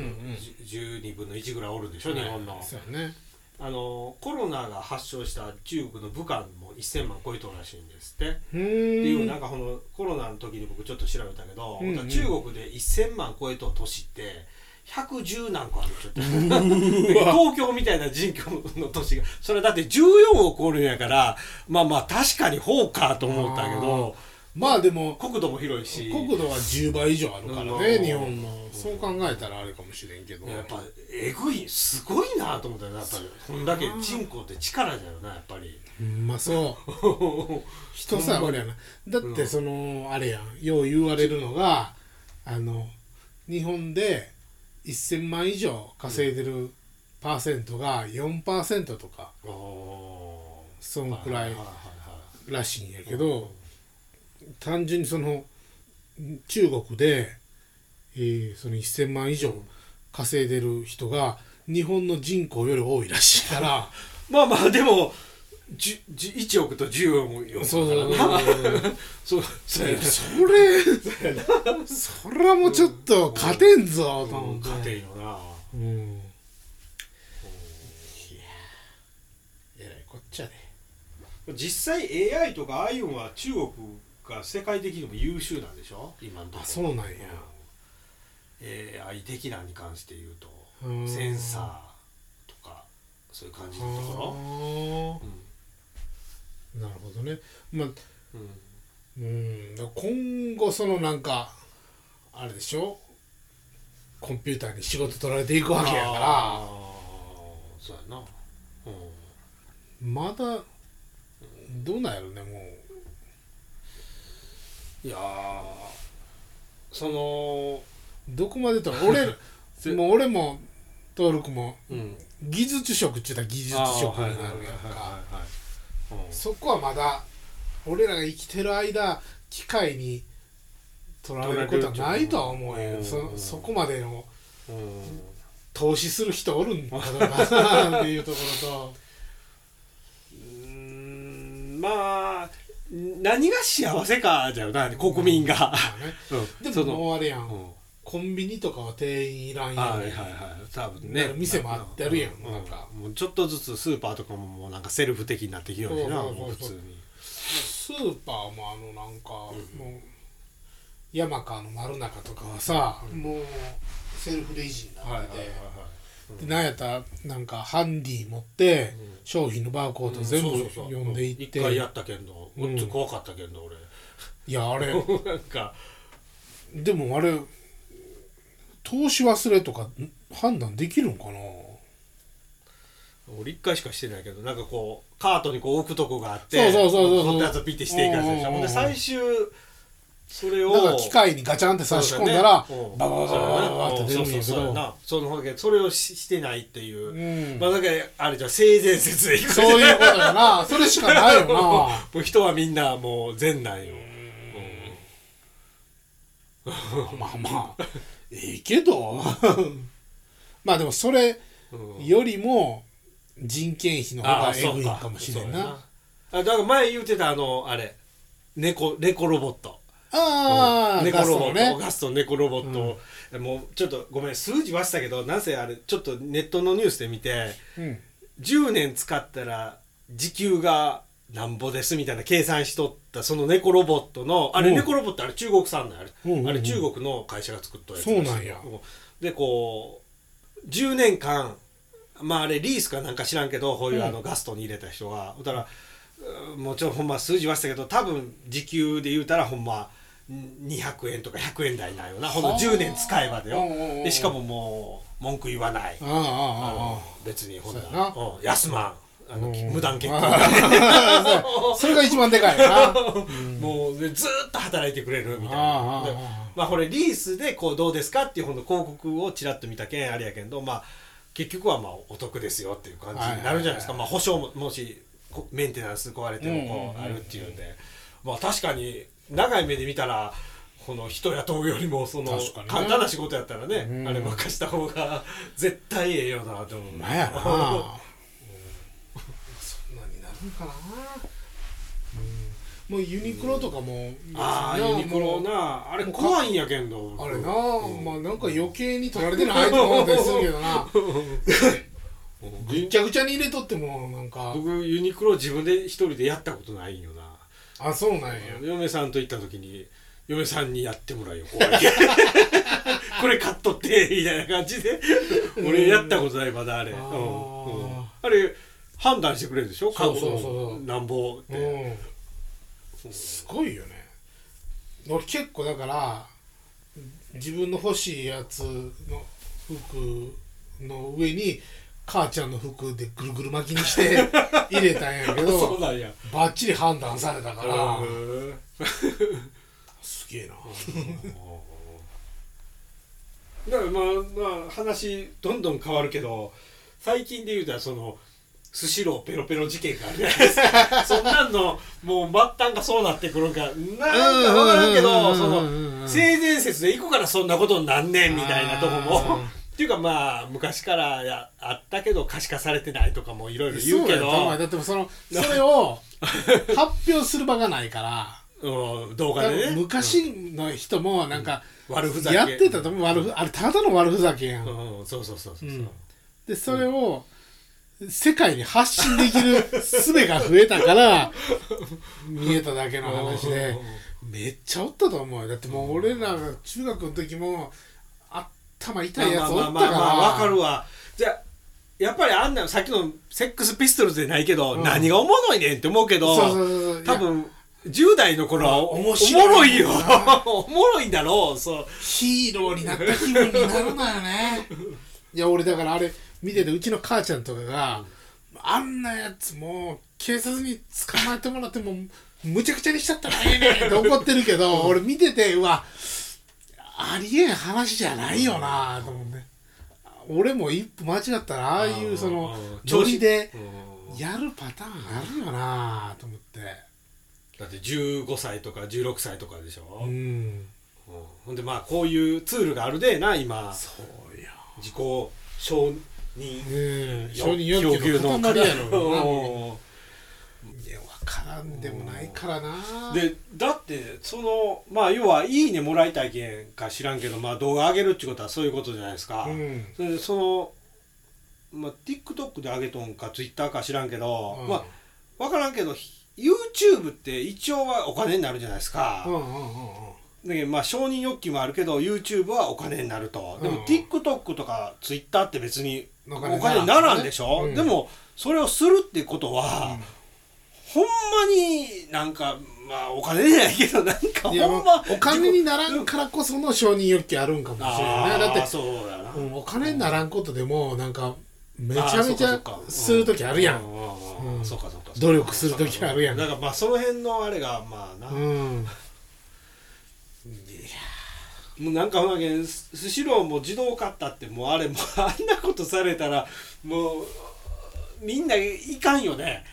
[0.65, 2.55] じゅ12分の1ぐらいおるでしょ、日本の。
[2.89, 3.13] ね。
[3.59, 12.09] あのコロナが発症した中国の武漢も1000万超えとるらしいんですって、うっていうなんかかこのコロナの時に僕ちょっと調べたけど、うんうん。
[12.09, 14.47] 中国で1000万超えとる都市って
[14.87, 16.21] 110何個あるちょっと。
[16.21, 19.23] 東京みたいな人口の都市が。
[19.39, 24.15] それだって14億おるんやからまあまあ確かにほうかと思ったけど
[24.53, 26.11] まあでも国土も広いし。
[26.11, 27.81] 国土は10倍以上あるからうん。
[27.81, 28.49] ね日本の。
[28.73, 30.45] そう考えたらあれかもしれんけど。
[30.47, 35.79] やっぱえぐいすごいなと思ったよやっぱりこんだけ人口って力だよなやっぱり。
[36.01, 37.61] うんまあそう。
[37.95, 38.75] 人さあれやな。
[39.07, 40.61] だってそのあれやん。
[40.61, 41.93] よう言われるのが
[42.43, 42.89] あの
[43.47, 44.31] 日本で
[44.85, 46.71] 1000万以上稼いでる
[47.21, 49.31] パーセントが4%とか
[50.79, 51.55] そのくらい
[52.47, 53.51] らしいんやけど
[54.59, 55.43] 単純にその
[56.47, 57.29] 中国で、
[58.15, 59.53] えーその1000万以上
[60.11, 63.89] 稼いでる人が日本の人口より多いらしいから。
[64.29, 65.13] まあまあでも
[65.73, 68.13] じゅじゅ1億と14億そうそう
[69.25, 69.39] そう。
[69.39, 69.43] そう。
[69.43, 69.97] それ
[71.87, 74.67] それはもうちょっと勝てんぞと思って。
[74.67, 75.39] 勝てんよな。
[75.73, 75.81] うん。
[75.81, 76.19] い
[78.37, 78.43] や
[79.79, 80.51] えらいこっちゃで
[81.53, 83.71] 実際 AI とかああいうのは中国
[84.27, 86.13] が世界的にも優秀なんでしょ？
[86.21, 86.63] 今のところ。
[86.63, 87.11] あそうなんや。
[88.61, 89.09] うん。
[89.09, 90.49] AI 的なに関して言うと。
[90.85, 91.07] うん。
[91.07, 91.63] センサー
[92.47, 92.83] とか
[93.31, 95.31] そういう感じのところ
[96.75, 97.37] なるほどね。
[97.71, 97.87] まあ
[99.17, 99.75] うん。
[99.95, 101.53] 今後そのなんか
[102.33, 102.97] あれでしょ？
[104.19, 107.83] コンピューターに仕事取られていくわけやかあー。
[107.83, 108.17] そうやな。
[108.85, 110.13] うん。
[110.15, 110.63] らまだ
[111.83, 112.69] どうなんやろねも
[115.03, 115.61] いやー
[116.91, 119.35] そのうどこまでと俺
[119.79, 120.59] せもう俺も
[121.17, 122.15] 登録もうん。
[122.43, 125.19] 技術職って言ったら技術職になるやんか
[126.31, 127.23] そこはまだ
[127.85, 130.23] 俺らが生きてる間機械に
[131.23, 132.97] 取られることはないとは思うよ。
[132.97, 133.03] うん。
[133.03, 134.23] そそこまでの
[134.69, 134.75] うん。
[135.73, 138.93] 投資する人おるんかどうかなっていうところと。
[140.33, 142.49] うーんまあ
[142.91, 145.73] 何が幸せかじゃよな国民が、
[146.61, 147.47] うん、でももうあれやん
[148.03, 150.31] コンビニとかは店員いらんやん、はいはいはい。
[150.73, 151.33] 多分ね。
[151.35, 152.87] 店もあってあるやんうなんか。
[152.93, 157.01] もうちょっとずつスーパーとかももうなんかセルフ的になってきようしなもう普通に。
[157.21, 160.11] スーパーもあのなんか、もう
[161.13, 163.41] 山川の丸中とかはさ、もう
[164.17, 165.37] セルフレジになって。
[166.39, 172.71] て、でなんやったらなんかハンディ持って、商品のバーコード全部読んでいって、一回やったけどうん。
[172.71, 173.75] うっつ怖かったけど俺。
[174.47, 174.93] いやあれ。
[175.25, 175.73] なんか。
[176.73, 177.37] でもあれ
[178.83, 181.31] 投資忘れとかん判断できるんかな？
[183.39, 188.51] 俺一回しかしてないけどなんかこうカートにこう置くとこがあってそうそうそうそうこんなやつをピッてしていくやつでしょ。
[188.51, 189.19] ほんで最終
[190.27, 203.93] それをだから機械にガチャンって差し込んだら、ねうんバババババババって出るんやけどそのそれをししてないっていう、うんまあだからあれじゃ性善説でいくそういうことやなそれしかないよなもう人はみんなもう善なんよ、
[206.65, 206.73] ま
[207.33, 207.83] あまあ
[208.31, 209.21] ええけど。
[210.63, 211.39] まあでもそれ
[211.71, 212.05] うん。
[212.05, 212.83] よりも
[213.37, 215.09] 人件費の方がえぐいんか。
[215.09, 215.83] もしれんな。
[216.31, 217.95] あだから前言ってたあのあれ。
[218.55, 219.79] 猫猫ロボット。
[220.11, 221.53] ああ猫ロボット。
[221.53, 221.77] ね。
[221.79, 227.99] ガスト猫ロボット、もうちょっとごめん数字忘れたけどなんせあれちょっとネットのニュースで見てうん。
[228.41, 229.77] 10年使ったら
[230.09, 234.75] 時給がなんぼですみたいな計算しとったその猫ロボットのあれうん。
[234.75, 236.09] 猫ロボットあれ中国産なんあれ、
[236.49, 238.03] あれ中国の会社が作ったやつ。
[238.03, 238.57] そうなんや。
[239.21, 240.01] でこ
[240.65, 241.55] う10年間
[242.21, 245.67] まああれリースかなんか知らんけどこういうあのガストに入れた人が、だから
[246.53, 249.89] うんもちろんほんま数字忘れたけど多分時給で言うたらほんま
[250.29, 252.29] 200円とか100円台なんよな。
[252.29, 253.65] ほんの10年使えばでよ。
[254.03, 255.97] でしかももう文句言わない。
[257.25, 258.07] 別にほんなそうやな。
[258.07, 258.45] うん。
[258.45, 258.93] 安まん
[259.33, 259.73] あのうん。
[259.73, 261.43] 無断結婚あ
[261.77, 262.93] それが一番でかいな。
[263.59, 266.17] もうでずーっと働いてくれるみたいああああなで
[266.55, 270.83] まあこれリースでこうどうですかっていうほんの広告をちらっと見たけんあれやけどまあ
[271.33, 277.75] 結局はまあお得ですよっていう感じになるじゃないですか、まあ保証ももしこメンテナンス壊れてもこうあるっていうんで、
[278.23, 280.33] まあ確かに長い目で見たら
[280.85, 284.07] この人雇うよりもその簡単な仕事やったらね、うん。
[284.07, 285.23] あれ任した方が
[285.55, 286.93] 絶対ええよなと思う。
[286.97, 287.31] まや
[290.45, 290.67] なそん。
[290.67, 292.51] なになるん。
[292.91, 295.87] もうユニクロとかもああユニクロな。
[295.91, 297.15] あれ怖いんやけんど。
[297.17, 300.87] あれな、まあなんか余計に取られてないと思ったりするけどな。
[302.67, 304.51] ぐっちゃぐちゃに入れとってもなんか。
[304.55, 307.21] 僕ユニクロ自分で一人でやったことないんよな。
[307.79, 308.31] あそうなんや。
[308.61, 309.85] 嫁さんと行った時に
[310.27, 311.69] 嫁さんにやってもらうよ怖い
[313.21, 314.99] これ買っとってみたいな感じで。
[315.57, 316.91] 俺やったことないまだあれ。
[316.91, 318.05] うん。
[318.21, 318.53] あれ
[319.01, 319.91] 判断してくれるでしょ？
[319.91, 320.77] そうそうそう。
[320.77, 321.97] 買なんぼって、
[323.05, 323.13] うん。
[323.13, 324.07] すごいよね。
[325.09, 326.25] 俺結構だから
[327.33, 329.25] 自分の欲しいやつの
[329.67, 330.35] 服
[330.81, 331.59] の上に
[332.05, 334.17] 母ちゃんの服でぐるぐる巻きにして
[334.69, 336.13] 入れたんやけそうどなんや。
[336.31, 337.75] バッチリ判断されたから。
[337.97, 338.59] うん。
[340.03, 340.53] すげえな。
[343.69, 344.03] だからまあ
[344.59, 346.51] まあ話どんどん変わるけど
[346.99, 348.17] 最近で言うたらその
[348.71, 353.61] スシローペロペロ事件があるじゃないですかそんなんのもう末端がそうなってくるんか。
[353.61, 359.39] なんか分からんけどその性善説でいくからそんなことになんねんみたいなとこも。
[359.73, 364.57] っていうかまあ昔からやあったけど可視化されてないとかもいろいろ言うけど。
[364.57, 368.41] だってそのそれを発表する場がないから。
[368.61, 369.15] うん。
[369.17, 369.65] 動画多でね。
[369.71, 372.35] 分昔の人もなんか悪ふざけ。
[372.37, 373.03] やってたと思う。
[373.03, 374.65] 悪ふあれただの悪ふざけやん。
[374.65, 375.05] うん。
[375.05, 375.89] そうそうそうそうそう、うん。
[376.47, 377.25] でそれを
[378.09, 381.31] 世界に発信できる術が増えたから
[382.27, 383.75] 見えただけの話で
[384.23, 385.47] めっちゃおったと思うよ。
[385.47, 387.71] だってもう俺らが中学の時も
[388.79, 389.91] 頭痛いやつおったから。
[389.91, 390.85] わかるわ。
[391.17, 391.41] じゃあ
[391.99, 394.83] やっぱりあんなさっきのセックスピストルズでないけど、うん。
[394.83, 396.35] 何がおもろいねんって思うけど
[397.05, 397.45] 多分
[397.87, 399.89] 10代の頃はお面お白いもろいよ。
[400.45, 401.85] おもろいん だろうそう。
[402.01, 404.67] ヒーローになった気分になるのよね。
[405.33, 406.11] いや俺だからあれ
[406.41, 408.05] 見ててうちの母ちゃんとかが、
[408.63, 411.95] あんなやつもう警察に捕まえてもらっても
[412.43, 415.83] むちゃくちゃにしちゃったらええねんって怒ってるけど俺見ててうわ
[416.97, 419.43] ありえん話じゃないよなと思って。
[420.29, 426.59] 俺も一歩間違ったらああいうそのうんノリでうんやるパターンあるよなと思って。
[427.57, 430.47] だって15歳とか16歳とかでしょ、ううん。
[430.57, 430.67] ん
[431.45, 433.73] ほんでまあこういうツールがあるでな今。
[433.73, 433.91] そ
[434.35, 434.47] うよ。
[434.77, 434.95] 自己
[435.59, 435.99] 承認
[436.37, 443.13] うん承認欲求の塊やろうんいや分からんでもないからな。
[443.13, 449.85] でだってそのまあ要は「いいね」もらいたいけんか知らんけど、まあ、動画上げるってことはそういうことじゃないですか、うん。
[449.95, 450.71] それでその、
[451.73, 454.83] まあ、TikTok で上げとんか Twitter か知らんけど、うんまあ
[455.37, 455.95] 分からんけど
[456.37, 459.65] YouTube って一応はお金になるじゃないですか、うんうんうんうん。
[460.45, 463.83] だけどまあ承認欲求もあるけど YouTube はお金になると、でもうん。
[463.85, 466.07] TikTok とか Twitter って別に
[466.37, 467.75] おお金にならんでしょ、うん。
[467.75, 469.97] でもそれをするってことは、
[470.93, 471.09] ほんま
[471.53, 472.57] になんか
[472.87, 478.35] まあお金じゃないけどなんかほいやんまお金にならんからこその承認欲求あるんかもしれあな。
[478.35, 481.35] いねだって、そうやな、うんお金にならんことでもなんか
[481.79, 482.59] めちゃめちゃ
[482.89, 483.81] する時あるやん。
[483.81, 483.89] うう
[484.45, 486.37] ううんそうかそうか努力する時あるやん。
[486.37, 488.87] だからまあその辺のあれがまあな、うん
[491.81, 496.45] もうなんかほんまけんススシローも自動買ったってもうあれもうあんなことされたら
[496.83, 497.25] もう
[498.21, 499.63] みんないかんよね。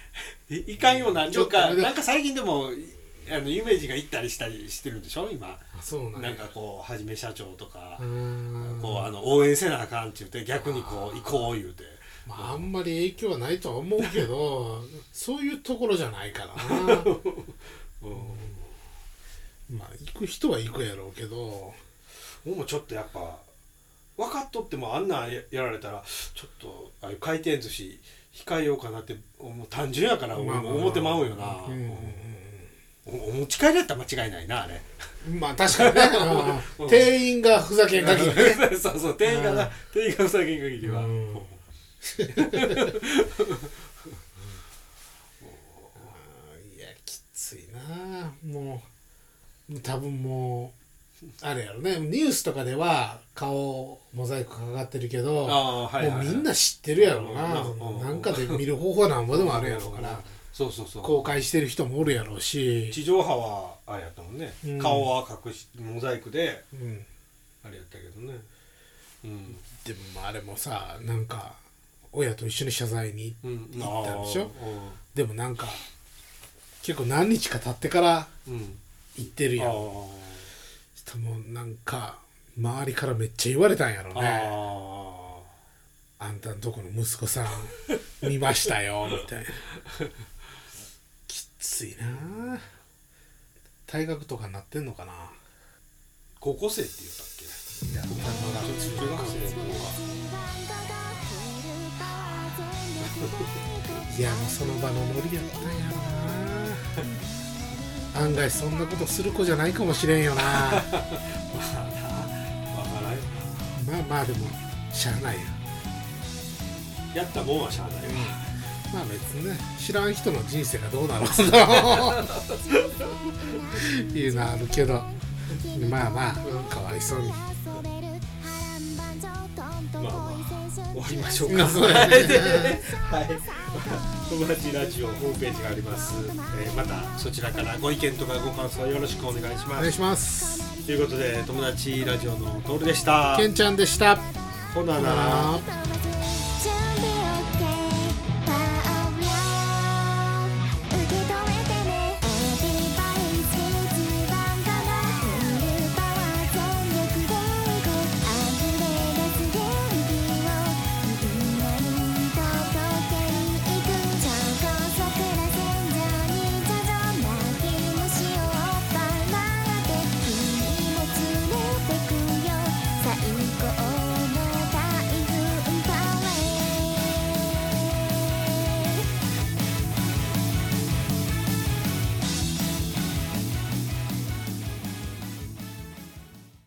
[0.48, 2.70] いいかんようなちょっとあれだなんかなんか最近でも
[3.30, 5.48] あの有名人が行ったりしたりしてるんでしょ今。
[5.48, 6.30] あそうなんや。
[6.30, 8.78] なんかこうはじめ社長とかう、ん。
[8.80, 11.84] こうあの応援せなあかんって言って逆にこう行こう言うて。
[12.26, 14.82] まああんまり影響はないとは思うけど
[15.12, 17.04] そういうところじゃないからな。
[19.70, 21.87] まあ行く人は行くやろうけど僕
[22.54, 23.38] もちょっとやっぱ
[24.16, 26.02] 分かっとってもあんなんややられたら
[26.34, 28.00] ちょっとああいう回転寿司
[28.32, 31.44] 控えようかなってもう単純やから思ってまうよな、
[33.06, 34.80] おお持ち帰りやったら間違いないなあれ。
[35.28, 36.02] うんまあ確かにね。
[36.78, 36.88] うん。
[36.88, 38.34] 店員がふざけん限りね。
[38.76, 41.34] そうそう店員がな店員がふざけん限りは、うん。
[46.76, 48.32] いやきついな。
[48.44, 48.82] も
[49.70, 50.87] う多分もう
[51.42, 51.98] あれやろね。
[51.98, 57.60] ニュースとかでは顔モザイクかかってるけどはいはい、もうみんな知ってるやろな。
[57.60, 60.20] うんうんなんかで見る方法はなんぼでもあるやろうから。
[60.52, 61.02] そうそうそう。
[61.02, 64.78] 公開してる人もおるやろうし、地上波はあれやったもんね、うん。
[64.78, 67.04] 顔は隠しモザイクでうん、
[67.64, 68.38] あれやったけどね。
[69.24, 69.54] うん。
[69.84, 71.52] でもあれもさなんか
[72.12, 74.50] 親と一緒に謝罪にうん行ったんでしょ？
[74.62, 75.66] あーでもなんか
[76.82, 78.54] 結構何日か経ってからうん。
[78.54, 78.78] うん
[79.16, 79.72] 行ってるやん
[81.08, 82.18] あしたもうなんか
[82.58, 84.28] 周りからめっちゃ言われたんやろあね。
[86.20, 87.46] ああんたんとこの息子さん
[88.28, 89.46] 見ましたよみたいな。
[91.28, 92.58] きついな。
[93.86, 95.12] 退学とかになってんのかな。
[96.40, 97.44] 高校生って言ったっけ？
[97.86, 98.18] いや中学
[98.76, 99.14] 生とか。
[104.18, 107.37] いやもうその場のノリやったんやろな
[108.18, 110.42] 案外そんなことする子じゃないかもしれんよな。
[110.42, 110.82] まあ
[113.86, 114.46] まあまあでも
[114.92, 115.40] しゃあないよ。
[117.14, 118.10] やったもんはしゃあないわ。
[118.92, 121.42] まあ別にね知らん人の人生がどうなろ うと
[124.18, 125.02] いうのはあるけど。
[125.88, 126.34] まあまあ
[126.74, 127.32] かわいそうに
[131.02, 131.64] 終わりましょうか。
[131.68, 133.28] はい。
[134.30, 136.12] 友達ラジオホームページがあります、
[136.60, 139.72] えーまたそちらからご意見とかご感想よろしくお願いします。
[139.72, 140.84] お願いします。
[140.84, 143.36] ということで友達ラジオのトールでした。
[143.38, 144.18] けんちゃんでした。
[144.74, 145.58] ほななら